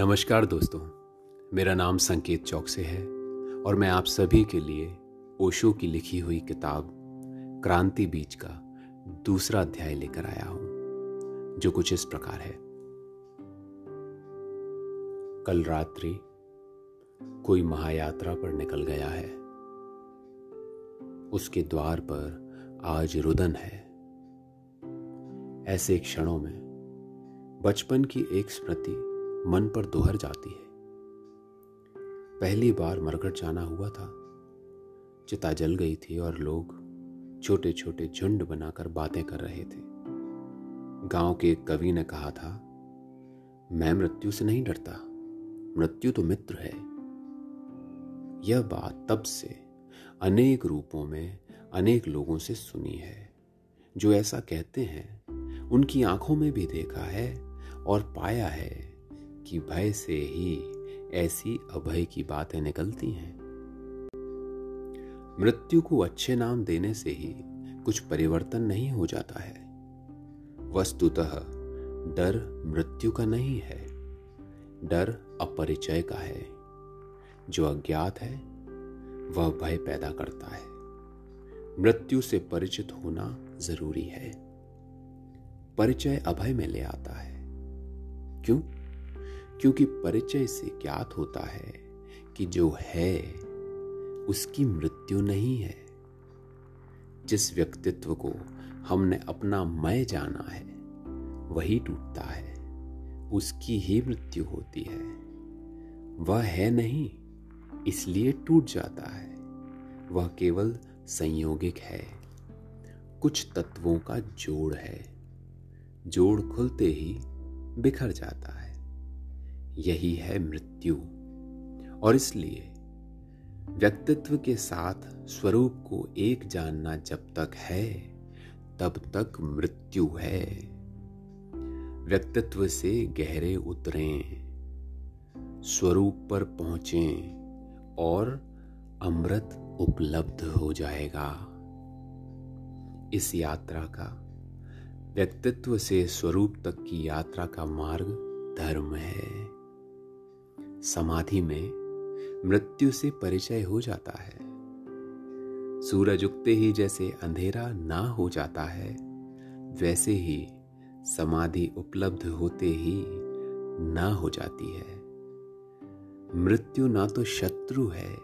नमस्कार 0.00 0.46
दोस्तों, 0.46 0.80
मेरा 1.54 1.74
नाम 1.74 1.96
संकेत 1.96 2.44
चौक 2.44 2.68
से 2.68 2.82
है 2.82 3.06
और 3.62 3.74
मैं 3.74 3.88
आप 3.88 4.04
सभी 4.04 4.44
के 4.44 4.60
लिए 4.60 4.96
ओशो 5.40 5.72
की 5.72 5.86
लिखी 5.86 6.18
हुई 6.18 6.40
किताब, 6.40 6.90
क्रांति 7.64 8.06
बीज 8.06 8.34
का 8.34 8.48
दूसरा 9.26 9.60
अध्याय 9.60 9.94
लेकर 9.94 10.26
आया 10.26 10.46
हूँ, 10.46 10.60
जो 11.58 11.70
कुछ 11.70 11.92
इस 11.92 12.04
प्रकार 12.04 12.34
है। 12.34 12.56
कल 15.46 15.62
रात्रि 15.62 16.20
कोई 17.22 17.62
महायात्रा 17.62 18.34
पर 18.34 18.52
निकल 18.52 18.82
गया 18.82 19.08
है। 19.08 19.36
उसके 21.30 21.62
द्वार 21.62 22.00
पर 22.00 22.50
आज 22.84 23.16
रुदन 23.16 23.52
है। 23.52 23.90
ऐसे 25.74 25.98
क्षणों 25.98 26.38
में 26.38 26.60
बचपन 27.64 28.04
की 28.04 28.26
एक 28.32 28.50
स्मृति 28.50 29.09
मन 29.46 29.72
पर 29.76 29.86
दोहर 29.86 30.16
जाती 30.16 30.50
है। 30.50 30.70
पहली 32.40 32.72
बार 32.72 33.00
मरकट 33.00 33.34
जाना 33.34 33.62
हुआ 33.62 33.88
था। 33.88 34.16
चिता 35.28 35.52
जल 35.52 35.74
गई 35.74 35.96
थी 35.96 36.18
और 36.18 36.38
लोग 36.38 36.80
छोटे 37.42 37.72
छोटे 37.72 38.06
झुंड 38.06 38.46
बनाकर 38.46 38.88
बातें 38.88 39.24
कर 39.24 39.40
रहे 39.40 39.64
थे। 39.64 39.90
गाँव 41.08 41.34
के 41.34 41.50
एक 41.50 41.66
कवि 41.66 41.92
ने 41.92 42.04
कहा 42.04 42.30
था, 42.30 42.52
मैं 43.72 43.92
मृत्यु 43.92 44.30
से 44.30 44.44
नहीं 44.44 44.64
डरता। 44.64 45.04
मृत्यु 45.80 46.12
तो 46.12 46.22
मित्र 46.22 46.54
है। 46.54 46.90
यह 48.50 48.62
बात 48.62 49.06
तब 49.08 49.22
से 49.22 49.64
अनेक 50.22 50.66
रूपों 50.66 51.04
में 51.04 51.38
अनेक 51.72 52.08
लोगों 52.08 52.38
से 52.38 52.54
सुनी 52.54 52.94
है। 52.94 53.32
जो 53.96 54.12
ऐसा 54.12 54.40
कहते 54.40 54.80
हैं, 54.80 55.24
उनकी 55.68 56.02
आँखों 56.02 56.36
में 56.36 56.52
भी 56.52 56.66
देखा 56.66 57.00
है 57.00 57.42
और 57.86 58.12
पाया 58.16 58.46
है। 58.46 58.89
कि 59.50 59.58
भय 59.58 59.92
से 59.92 60.12
ही 60.12 60.64
ऐसी 61.10 61.58
अभय 61.72 62.04
की 62.04 62.24
बातें 62.24 62.60
निकलती 62.60 63.12
हैं। 63.12 63.40
मृत्यु 65.40 65.82
को 65.82 65.98
अच्छे 65.98 66.36
नाम 66.36 66.64
देने 66.64 66.94
से 66.94 67.10
ही 67.10 67.34
कुछ 67.82 68.00
परिवर्तन 68.00 68.60
नहीं 68.60 68.90
हो 68.90 69.06
जाता 69.06 69.40
है। 69.40 69.70
वस्तुतः 70.72 71.30
डर 72.14 72.62
मृत्यु 72.66 73.10
का 73.10 73.24
नहीं 73.24 73.60
है। 73.60 73.86
डर 74.88 75.38
अपरिचय 75.40 76.02
का 76.02 76.16
है। 76.16 76.46
जो 77.50 77.64
अज्ञात 77.64 78.18
है, 78.18 78.36
वह 79.28 79.48
भय 79.48 79.76
पैदा 79.76 80.10
करता 80.10 80.46
है। 80.46 80.64
मृत्यु 81.82 82.20
से 82.20 82.38
परिचित 82.38 82.88
होना 82.92 83.38
ज़रूरी 83.58 84.04
है। 84.04 84.32
परिचय 85.78 86.16
अभय 86.16 86.54
में 86.54 86.66
ले 86.66 86.80
आता 86.80 87.12
है। 87.12 87.40
क्यों? 88.42 88.79
क्योंकि 89.60 89.84
परिचय 89.84 90.46
से 90.46 90.66
ज्ञात 90.66 91.14
होता 91.18 91.40
है 91.40 91.72
कि 92.36 92.46
जो 92.46 92.76
है, 92.80 93.32
उसकी 94.24 94.64
मृत्यु 94.64 95.20
नहीं 95.20 95.58
है। 95.58 95.86
जिस 97.26 97.54
व्यक्तित्व 97.54 98.14
को 98.14 98.32
हमने 98.88 99.20
अपना 99.28 99.64
मैं 99.64 100.06
जाना 100.06 100.48
है, 100.50 100.64
वही 101.48 101.78
टूटता 101.78 102.22
है। 102.22 102.60
उसकी 103.30 103.78
ही 103.78 104.02
मृत्यु 104.02 104.44
होती 104.44 104.82
है। 104.82 104.98
वह 106.16 106.42
है 106.42 106.70
नहीं, 106.70 107.10
इसलिए 107.84 108.32
टूट 108.32 108.64
जाता 108.64 109.10
है। 109.10 109.36
वह 110.10 110.26
केवल 110.26 110.78
संयोगिक 111.06 111.78
है। 111.78 112.06
कुछ 113.22 113.48
तत्वों 113.56 113.98
का 113.98 114.18
जोड़ 114.18 114.74
है। 114.74 115.14
जोड़ 116.06 116.40
खुलते 116.40 116.84
ही 116.84 117.18
बिखर 117.82 118.12
जाता 118.12 118.52
है। 118.52 118.59
यही 119.78 120.14
है 120.14 120.38
मृत्यु। 120.38 120.96
और 122.02 122.16
इसलिए 122.16 122.72
व्यक्तित्व 123.68 124.38
के 124.38 124.56
साथ 124.56 125.28
स्वरूप 125.28 125.74
को 125.76 126.08
एक 126.16 126.46
जानना 126.46 126.96
जब 126.96 127.16
तक 127.16 127.50
है, 127.54 128.10
तब 128.80 128.92
तक 129.16 129.32
मृत्यु 129.40 130.08
है। 130.20 130.70
व्यक्तित्व 132.04 132.68
से 132.68 133.06
गहरे 133.06 133.56
उतरें, 133.56 134.50
स्वरूप 135.62 136.28
पर 136.30 136.44
पहुँचे 136.44 137.30
और 137.98 138.50
अमृत 139.02 139.76
उपलब्ध 139.80 140.44
हो 140.44 140.72
जाएगा। 140.72 141.46
इस 143.14 143.34
यात्रा 143.34 143.80
का, 143.80 144.26
व्यक्तित्व 145.14 145.78
से 145.78 146.06
स्वरूप 146.06 146.54
तक 146.64 146.74
की 146.74 147.08
यात्रा 147.08 147.46
का 147.46 147.64
मार्ग 147.64 148.06
धर्म 148.58 148.94
है। 148.94 149.59
समाधि 150.82 151.40
में 151.40 151.80
मृत्यु 152.48 152.90
से 152.90 153.10
परिचय 153.10 153.62
हो 153.62 153.80
जाता 153.80 154.12
है। 154.18 154.50
सूरज 155.80 156.24
उगते 156.24 156.50
ही 156.50 156.72
जैसे 156.72 157.10
अंधेरा 157.22 157.72
ना 157.72 157.98
हो 157.98 158.28
जाता 158.28 158.62
है, 158.62 158.96
वैसे 159.80 160.12
ही 160.12 160.48
समाधि 161.04 161.72
उपलब्ध 161.76 162.26
होते 162.26 162.66
ही 162.66 163.04
ना 163.92 164.12
हो 164.12 164.30
जाती 164.30 164.74
है। 164.74 165.00
मृत्यु 166.34 166.86
ना 166.86 167.06
तो 167.06 167.24
शत्रु 167.24 167.86
है, 167.86 168.16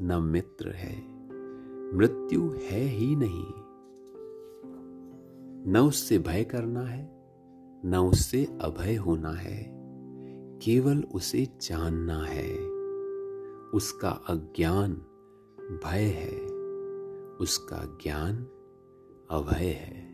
ना 0.00 0.20
मित्र 0.20 0.68
है। 0.68 0.96
मृत्यु 1.96 2.50
है 2.50 2.80
ही 2.80 3.16
नहीं। 3.16 3.46
न 5.72 5.78
उससे 5.88 6.18
भय 6.18 6.44
करना 6.44 6.82
है, 6.82 7.10
न 7.84 7.96
उससे 7.96 8.58
अभय 8.60 8.94
होना 8.96 9.32
है। 9.32 9.79
केवल 10.62 11.04
उसे 11.14 11.48
जानना 11.62 12.24
है। 12.24 12.56
उसका 13.74 14.08
अज्ञान 14.08 14.94
भय 15.84 16.04
है। 16.04 16.46
उसका 17.36 17.98
ज्ञान 18.02 18.46
अभय 19.30 19.66
है। 19.66 20.09